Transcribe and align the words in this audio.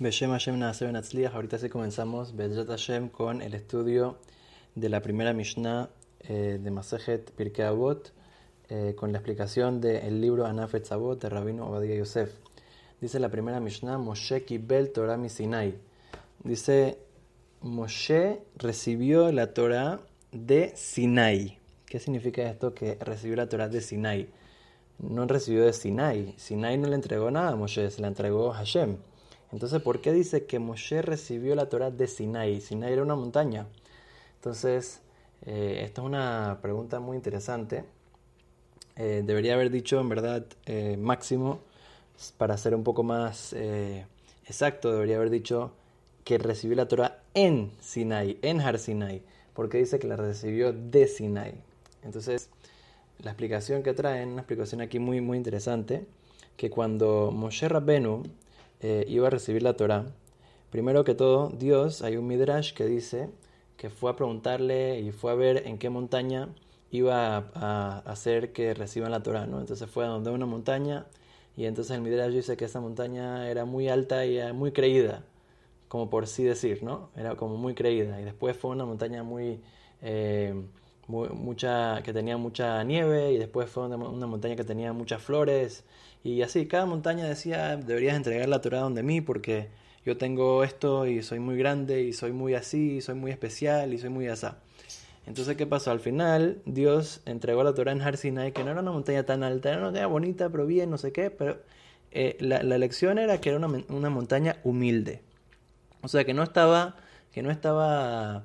Beshem 0.00 0.30
Hashem 0.30 0.58
Naaseh 0.58 0.92
Atzliach. 0.92 1.34
Ahorita 1.36 1.56
sí 1.56 1.68
comenzamos 1.68 2.34
Bezrat 2.34 2.66
Hashem 2.66 3.10
con 3.10 3.40
el 3.40 3.54
estudio 3.54 4.18
de 4.74 4.88
la 4.88 5.00
primera 5.00 5.32
Mishnah 5.32 5.88
eh, 6.28 6.58
de 6.60 6.70
Masejet 6.72 7.30
Pirkei 7.30 7.64
Avot 7.64 8.12
eh, 8.70 8.94
con 8.96 9.12
la 9.12 9.18
explicación 9.18 9.80
del 9.80 10.20
libro 10.20 10.46
Anaf 10.46 10.74
Etzavot 10.74 11.22
de 11.22 11.28
Rabino 11.28 11.68
Obadiah 11.68 11.94
Yosef. 11.94 12.28
Dice 13.00 13.20
la 13.20 13.28
primera 13.28 13.60
Mishnah 13.60 13.96
Moshe 13.98 14.44
Kibel 14.44 14.90
Torah 14.90 15.16
Sinai. 15.28 15.78
Dice 16.42 16.98
Moshe 17.62 18.40
recibió 18.56 19.30
la 19.30 19.54
Torah 19.54 20.00
de 20.32 20.72
Sinai. 20.74 21.60
¿Qué 21.86 22.00
significa 22.00 22.42
esto 22.42 22.74
que 22.74 22.96
recibió 22.96 23.36
la 23.36 23.48
Torah 23.48 23.68
de 23.68 23.80
Sinai? 23.80 24.28
No 24.98 25.24
recibió 25.28 25.64
de 25.64 25.72
Sinai. 25.72 26.34
Sinai 26.36 26.78
no 26.78 26.88
le 26.88 26.96
entregó 26.96 27.30
nada 27.30 27.50
a 27.50 27.54
Moshe, 27.56 27.88
se 27.92 28.02
la 28.02 28.08
entregó 28.08 28.50
Hashem. 28.50 28.96
Entonces, 29.54 29.80
¿por 29.82 30.00
qué 30.00 30.12
dice 30.12 30.46
que 30.46 30.58
Moshe 30.58 31.00
recibió 31.00 31.54
la 31.54 31.68
Torah 31.68 31.92
de 31.92 32.08
Sinai? 32.08 32.60
Sinai 32.60 32.92
era 32.92 33.04
una 33.04 33.14
montaña. 33.14 33.68
Entonces, 34.34 35.00
eh, 35.46 35.82
esta 35.84 36.02
es 36.02 36.06
una 36.06 36.58
pregunta 36.60 36.98
muy 36.98 37.16
interesante. 37.16 37.84
Eh, 38.96 39.22
debería 39.24 39.54
haber 39.54 39.70
dicho, 39.70 40.00
en 40.00 40.08
verdad, 40.08 40.44
eh, 40.66 40.96
máximo, 40.96 41.60
para 42.36 42.58
ser 42.58 42.74
un 42.74 42.82
poco 42.82 43.04
más 43.04 43.54
exacto, 44.48 44.90
debería 44.92 45.16
haber 45.16 45.30
dicho 45.30 45.70
que 46.24 46.36
recibió 46.36 46.74
la 46.74 46.88
Torah 46.88 47.22
en 47.34 47.70
Sinai, 47.80 48.38
en 48.42 48.60
Har 48.60 48.80
Sinai, 48.80 49.22
porque 49.54 49.78
dice 49.78 50.00
que 50.00 50.08
la 50.08 50.16
recibió 50.16 50.72
de 50.72 51.06
Sinai. 51.06 51.54
Entonces, 52.02 52.50
la 53.20 53.30
explicación 53.30 53.84
que 53.84 53.94
traen, 53.94 54.30
una 54.30 54.40
explicación 54.40 54.80
aquí 54.80 54.98
muy, 54.98 55.20
muy 55.20 55.38
interesante, 55.38 56.06
que 56.56 56.70
cuando 56.70 57.30
Moshe 57.30 57.68
Rabbenu 57.68 58.24
eh, 58.86 59.06
iba 59.08 59.28
a 59.28 59.30
recibir 59.30 59.62
la 59.62 59.78
Torah, 59.78 60.04
primero 60.68 61.04
que 61.04 61.14
todo, 61.14 61.48
Dios, 61.48 62.02
hay 62.02 62.18
un 62.18 62.26
Midrash 62.26 62.74
que 62.74 62.84
dice 62.84 63.30
que 63.78 63.88
fue 63.88 64.10
a 64.10 64.14
preguntarle 64.14 65.00
y 65.00 65.10
fue 65.10 65.32
a 65.32 65.34
ver 65.34 65.66
en 65.66 65.78
qué 65.78 65.88
montaña 65.88 66.50
iba 66.90 67.50
a, 67.54 68.02
hacer 68.04 68.52
que 68.52 68.74
reciban 68.74 69.10
la 69.10 69.22
Torah, 69.22 69.46
¿no? 69.46 69.58
Entonces 69.58 69.88
fue 69.88 70.04
a 70.04 70.08
donde 70.08 70.28
una 70.30 70.44
montaña 70.44 71.06
y 71.56 71.64
entonces 71.64 71.96
el 71.96 72.02
Midrash 72.02 72.34
dice 72.34 72.58
que 72.58 72.66
esa 72.66 72.78
montaña 72.82 73.48
era 73.48 73.64
muy 73.64 73.88
alta 73.88 74.26
y 74.26 74.52
muy 74.52 74.70
creída, 74.72 75.24
como 75.88 76.10
por 76.10 76.26
sí 76.26 76.44
decir, 76.44 76.82
¿no? 76.82 77.08
Era 77.16 77.36
como 77.36 77.56
muy 77.56 77.72
creída. 77.72 78.20
Y 78.20 78.24
después 78.24 78.54
fue 78.54 78.72
una 78.72 78.84
montaña 78.84 79.22
muy, 79.22 79.62
eh, 80.02 80.62
mucha, 81.08 82.02
que 82.02 82.12
tenía 82.12 82.36
mucha 82.36 82.82
nieve 82.84 83.32
y 83.32 83.38
después 83.38 83.68
fue 83.70 83.86
una, 83.86 83.96
montaña 83.96 84.56
que 84.56 84.64
tenía 84.64 84.92
muchas 84.92 85.22
flores 85.22 85.84
y 86.22 86.42
así, 86.42 86.66
cada 86.66 86.86
montaña 86.86 87.26
decía, 87.26 87.76
deberías 87.76 88.16
entregar 88.16 88.48
la 88.48 88.60
Torah 88.60 88.80
donde 88.80 89.02
mí 89.02 89.20
porque 89.20 89.68
yo 90.04 90.16
tengo 90.16 90.64
esto 90.64 91.06
y 91.06 91.22
soy 91.22 91.38
muy 91.40 91.56
grande 91.56 92.02
y 92.02 92.12
soy 92.12 92.32
muy 92.32 92.54
así, 92.54 92.96
y 92.96 93.00
soy 93.00 93.14
muy 93.14 93.30
especial 93.30 93.94
y 93.94 93.98
soy 93.98 94.10
muy 94.10 94.28
asá. 94.28 94.58
Entonces, 95.26 95.56
¿qué 95.56 95.66
pasó? 95.66 95.90
Al 95.90 96.00
final, 96.00 96.60
Dios 96.66 97.22
entregó 97.24 97.64
la 97.64 97.74
Torah 97.74 97.92
en 97.92 98.02
Har 98.02 98.18
Sinai, 98.18 98.52
que 98.52 98.62
no 98.62 98.70
era 98.70 98.80
una 98.80 98.92
montaña 98.92 99.24
tan 99.24 99.42
alta, 99.42 99.70
era 99.70 99.78
una 99.78 99.86
montaña 99.86 100.06
bonita, 100.06 100.50
pero 100.50 100.66
bien, 100.66 100.90
no 100.90 100.98
sé 100.98 101.12
qué, 101.12 101.30
pero 101.30 101.62
eh, 102.10 102.36
la, 102.40 102.62
la, 102.62 102.76
lección 102.76 103.18
era 103.18 103.40
que 103.40 103.48
era 103.48 103.58
una, 103.58 103.84
una, 103.88 104.10
montaña 104.10 104.56
humilde. 104.64 105.22
O 106.02 106.08
sea, 106.08 106.24
que 106.24 106.34
no 106.34 106.42
estaba, 106.42 106.96
que 107.32 107.42
no 107.42 107.50
estaba 107.50 108.44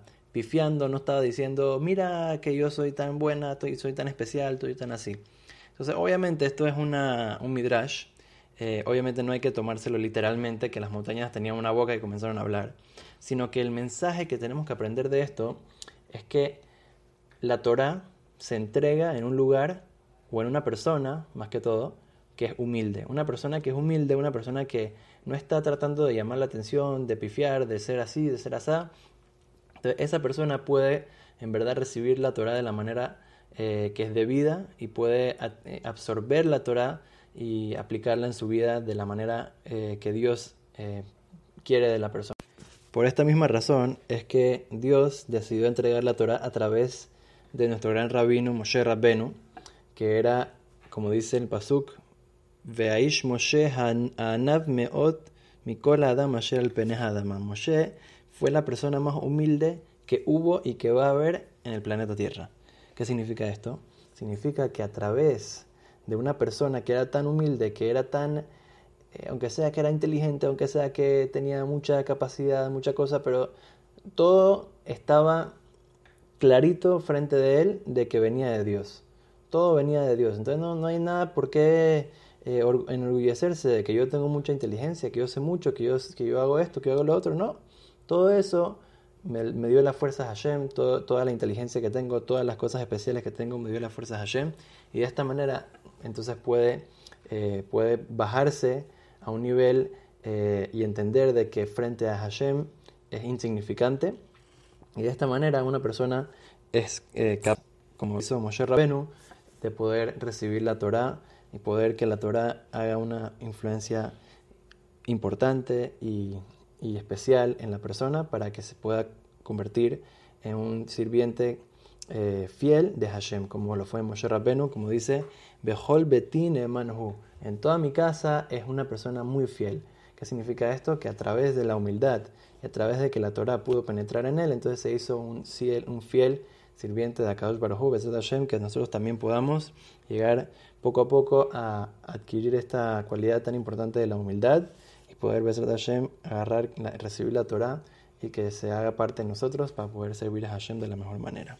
no 0.90 0.98
estaba 0.98 1.22
diciendo, 1.22 1.80
mira 1.80 2.40
que 2.42 2.56
yo 2.56 2.70
soy 2.72 2.92
tan 2.92 3.20
buena, 3.20 3.58
soy 3.78 3.94
tan 3.94 4.08
especial, 4.08 4.59
soy 4.59 4.76
tan 4.76 4.92
así. 4.92 5.18
Entonces, 5.72 5.95
obviamente 5.98 6.45
esto 6.45 6.68
es 6.68 6.76
una, 6.78 7.38
un 7.42 7.54
midrash. 7.54 8.08
Eh, 8.60 8.84
obviamente 8.86 9.23
no 9.23 9.32
hay 9.32 9.40
que 9.40 9.52
tomárselo 9.52 9.98
literalmente, 9.98 10.70
que 10.70 10.80
las 10.80 10.92
montañas 10.92 11.32
tenían 11.32 11.56
una 11.56 11.72
boca 11.72 11.95
y 11.95 12.00
comenzaron 12.00 12.38
a 12.38 12.42
hablar, 12.42 12.76
sino 13.20 13.52
que 13.52 13.62
el 13.62 13.72
mensaje 13.72 14.28
que 14.28 14.38
tenemos 14.38 14.66
que 14.66 14.73
aprender 14.73 15.10
de 15.10 15.22
esto 15.22 15.58
es 16.11 16.23
que 16.23 16.60
la 17.39 17.61
Torah 17.61 18.04
se 18.38 18.56
entrega 18.58 19.17
en 19.17 19.23
un 19.23 19.38
lugar 19.38 19.86
o 20.32 20.42
en 20.42 20.48
una 20.48 20.64
persona, 20.64 21.26
más 21.33 21.48
que 21.48 21.61
todo, 21.61 21.95
que 22.36 22.45
es 22.45 22.54
humilde. 22.58 23.06
Una 23.08 23.26
persona 23.26 23.61
que 23.61 23.70
es 23.70 23.76
humilde, 23.76 24.16
una 24.16 24.32
persona 24.32 24.66
que 24.66 24.94
no 25.26 25.36
está 25.36 25.61
tratando 25.61 26.06
de 26.06 26.14
llamar 26.14 26.38
la 26.38 26.45
atención, 26.45 27.08
de 27.08 27.17
pifiar, 27.17 27.67
de 27.67 27.80
ser 27.80 28.00
así, 28.00 28.27
de 28.27 28.38
ser 28.38 28.56
asá. 28.56 28.92
Entonces, 29.80 30.02
esa 30.02 30.22
persona 30.22 30.66
puede 30.66 31.08
en 31.40 31.54
verdad 31.54 31.78
recibir 31.78 32.20
la 32.20 32.34
Torah 32.34 32.54
de 32.54 32.64
la 32.64 32.73
manera 32.73 33.22
eh, 33.58 33.94
que 33.95 34.04
es 34.04 34.14
debida 34.14 34.67
y 34.78 34.88
puede 34.88 35.38
eh, 35.66 35.82
absorber 35.86 36.45
la 36.45 36.64
Torah 36.64 37.02
y 37.34 37.76
aplicarla 37.76 38.28
en 38.28 38.34
su 38.34 38.48
vida 38.48 38.82
de 38.82 38.94
la 38.94 39.06
manera 39.06 39.54
eh, 39.66 39.98
que 40.02 40.12
Dios 40.12 40.56
quiere 41.66 41.89
de 41.89 42.00
la 42.00 42.10
persona. 42.10 42.36
Por 42.92 43.06
esta 43.06 43.26
misma 43.26 43.50
razón 43.50 44.00
es 44.08 44.23
que 44.23 44.66
Dios 44.72 45.26
decidió 45.28 45.68
entregar 45.68 46.06
la 46.06 46.14
Torah 46.14 46.39
a 46.42 46.52
través 46.52 47.10
de 47.52 47.68
nuestro 47.68 47.92
gran 47.92 48.10
rabino 48.10 48.54
Moshe 48.54 48.82
Rabbenu, 48.82 49.34
que 49.94 50.20
era, 50.20 50.54
como 50.89 51.12
dice 51.12 51.36
el 51.36 51.50
pasuk, 51.50 51.92
Veaish 52.64 53.26
Moshe 53.26 53.73
Anav 54.16 54.70
Meot 54.70 55.30
Mikol 55.66 56.04
Adam 56.04 56.36
Asher 56.36 56.60
al 56.60 57.26
Moshe 57.26 57.94
fue 58.39 58.52
la 58.52 58.64
persona 58.64 59.02
más 59.02 59.16
humilde 59.16 59.82
que 60.05 60.23
hubo 60.26 60.61
y 60.64 60.76
que 60.76 60.92
va 60.92 61.08
a 61.08 61.10
haber 61.10 61.50
en 61.66 61.73
el 61.73 61.82
planeta 61.82 62.16
Tierra. 62.16 62.50
¿Qué 62.95 63.04
significa 63.04 63.45
esto? 63.50 63.80
Significa 64.14 64.72
que 64.72 64.82
a 64.82 64.94
través 64.94 65.66
de 66.08 66.16
una 66.16 66.38
persona 66.38 66.86
que 66.86 66.94
era 66.94 67.11
tan 67.11 67.27
humilde, 67.27 67.73
que 67.73 67.89
era 67.89 68.10
tan, 68.10 68.38
eh, 68.38 68.45
aunque 69.30 69.50
sea 69.50 69.73
que 69.73 69.82
era 69.82 69.92
inteligente, 69.92 70.45
aunque 70.45 70.70
sea 70.70 70.94
que 70.94 71.30
tenía 71.33 71.66
mucha 71.66 72.05
capacidad, 72.05 72.70
mucha 72.70 72.94
cosa, 72.94 73.23
pero 73.23 73.52
todo 74.16 74.70
estaba 74.86 75.54
clarito 76.38 77.02
frente 77.02 77.36
de 77.36 77.61
él 77.61 77.82
de 77.86 78.08
que 78.08 78.21
venía 78.21 78.50
de 78.52 78.64
Dios. 78.64 79.04
Todo 79.50 79.73
venía 79.76 80.02
de 80.04 80.16
Dios. 80.16 80.38
Entonces 80.38 80.61
no, 80.61 80.76
no 80.76 80.88
hay 80.88 81.00
nada 81.00 81.33
por 81.33 81.50
qué 81.50 82.10
eh, 82.45 82.64
enorgullecerse 82.88 83.67
de 83.67 83.83
que 83.83 83.94
yo 83.94 84.08
tengo 84.08 84.30
mucha 84.30 84.54
inteligencia, 84.54 85.11
que 85.11 85.20
yo 85.20 85.27
sé 85.27 85.42
mucho, 85.42 85.73
que 85.73 85.83
yo, 85.83 85.98
que 86.16 86.26
yo 86.26 86.39
hago 86.39 86.60
esto, 86.60 86.80
que 86.80 86.88
yo 86.88 86.94
hago 86.94 87.04
lo 87.04 87.14
otro. 87.14 87.36
No. 87.36 87.67
Todo 88.09 88.31
eso 88.31 88.80
me, 89.23 89.43
dio 89.67 89.83
las 89.83 89.95
fuerzas 89.95 90.25
Hashem, 90.25 90.70
toda 90.70 91.25
la 91.25 91.30
inteligencia 91.30 91.80
que 91.80 91.92
tengo, 91.92 92.23
todas 92.23 92.43
las 92.43 92.55
cosas 92.55 92.81
especiales 92.81 93.21
que 93.21 93.30
tengo, 93.30 93.59
me 93.59 93.70
dio 93.70 93.80
las 93.80 93.93
fuerzas 93.93 94.17
Hashem. 94.17 94.53
Y 94.92 95.02
de 95.02 95.05
esta 95.05 95.23
manera, 95.23 95.67
entonces 96.03 96.36
puede, 96.36 96.87
eh, 97.30 97.64
puede 97.70 98.03
bajarse 98.09 98.87
a 99.21 99.30
un 99.30 99.43
nivel 99.43 99.92
eh, 100.23 100.71
y 100.73 100.81
entender 100.86 101.33
de 101.33 101.52
que 101.52 101.67
frente 101.67 102.09
a 102.09 102.17
Hashem 102.17 102.65
es 103.11 103.23
insignificante. 103.23 104.15
Y 104.95 105.03
de 105.03 105.09
esta 105.09 105.27
manera 105.27 105.64
una 105.64 105.80
persona 105.80 106.31
es 106.71 107.03
eh, 107.14 107.39
capaz, 107.43 107.61
como 107.95 108.17
hizo 108.17 108.39
Moshe 108.39 108.65
Rabenu, 108.65 109.08
de 109.61 109.70
poder 109.70 110.17
recibir 110.17 110.64
la 110.64 110.80
Torah 110.80 111.20
y 111.53 111.59
poder 111.59 111.95
que 111.95 112.08
la 112.08 112.17
Torah 112.17 112.65
haga 112.71 112.97
una 112.97 113.33
influencia 113.39 114.14
importante 115.05 115.93
y 116.02 116.37
y 116.82 116.98
especial 116.98 117.58
en 117.60 117.72
la 117.72 117.80
persona 117.80 118.30
para 118.30 118.52
que 118.52 118.62
se 118.62 118.76
pueda 118.76 119.08
convertir 119.44 120.04
en 120.44 120.56
un 120.56 120.88
sirviente 120.88 121.60
eh, 122.10 122.48
fiel 122.50 122.94
de 122.95 123.08
Hashem, 123.08 123.48
como 123.48 123.76
lo 123.76 123.86
fue 123.86 124.02
Moshe 124.02 124.28
Rabbenu, 124.28 124.70
como 124.70 124.89
dice, 124.89 125.26
Behol 125.62 126.06
Betin 126.06 126.58
Emanhu. 126.58 127.16
En 127.42 127.58
toda 127.58 127.78
mi 127.78 127.92
casa 127.92 128.48
es 128.50 128.66
una 128.68 128.88
persona 128.88 129.24
muy 129.24 129.48
fiel. 129.48 129.84
¿Qué 130.16 130.25
significa 130.25 130.74
esto? 130.74 131.00
Que 131.00 131.07
a 131.07 131.16
través 131.16 131.56
de 131.56 131.66
la 131.66 131.75
humildad 131.75 132.24
y 132.62 132.66
a 132.66 132.72
través 132.72 133.00
de 133.00 133.10
que 133.10 133.19
la 133.19 133.34
Torah 133.34 133.63
pudo 133.63 133.86
penetrar 133.86 134.25
en 134.25 134.39
él, 134.39 134.51
entonces 134.51 134.81
se 134.81 134.92
hizo 134.92 135.18
un, 135.18 135.44
un 135.88 136.01
fiel 136.01 136.42
sirviente 136.75 137.24
de 137.24 137.30
Akadosh 137.30 137.60
Baruj 137.60 137.81
Hu, 137.81 138.12
Hashem, 138.12 138.48
que 138.48 138.60
nosotros 138.60 138.89
también 138.89 139.18
podamos 139.18 139.74
llegar 140.07 140.50
poco 140.81 141.01
a 141.01 141.07
poco 141.07 141.50
a 141.54 141.89
adquirir 142.04 142.56
esta 142.56 143.06
cualidad 143.07 143.44
tan 143.44 143.54
importante 143.54 144.00
de 144.00 144.07
la 144.07 144.15
humildad 144.15 144.63
poder 145.19 145.44
besar 145.44 145.66
de 145.66 145.71
Hashem, 145.71 146.10
agarrar, 146.24 146.69
recibir 146.98 147.33
la 147.33 147.44
Torah 147.44 147.81
y 148.21 148.30
que 148.30 148.51
se 148.51 148.71
haga 148.71 148.95
parte 148.95 149.24
de 149.24 149.30
nosotros 149.30 149.71
para 149.71 149.88
poder 149.89 150.16
servir 150.16 150.45
a 150.45 150.50
Hashem 150.50 150.80
de 150.80 150.88
la 150.88 150.95
mejor 150.95 151.19
manera. 151.19 151.57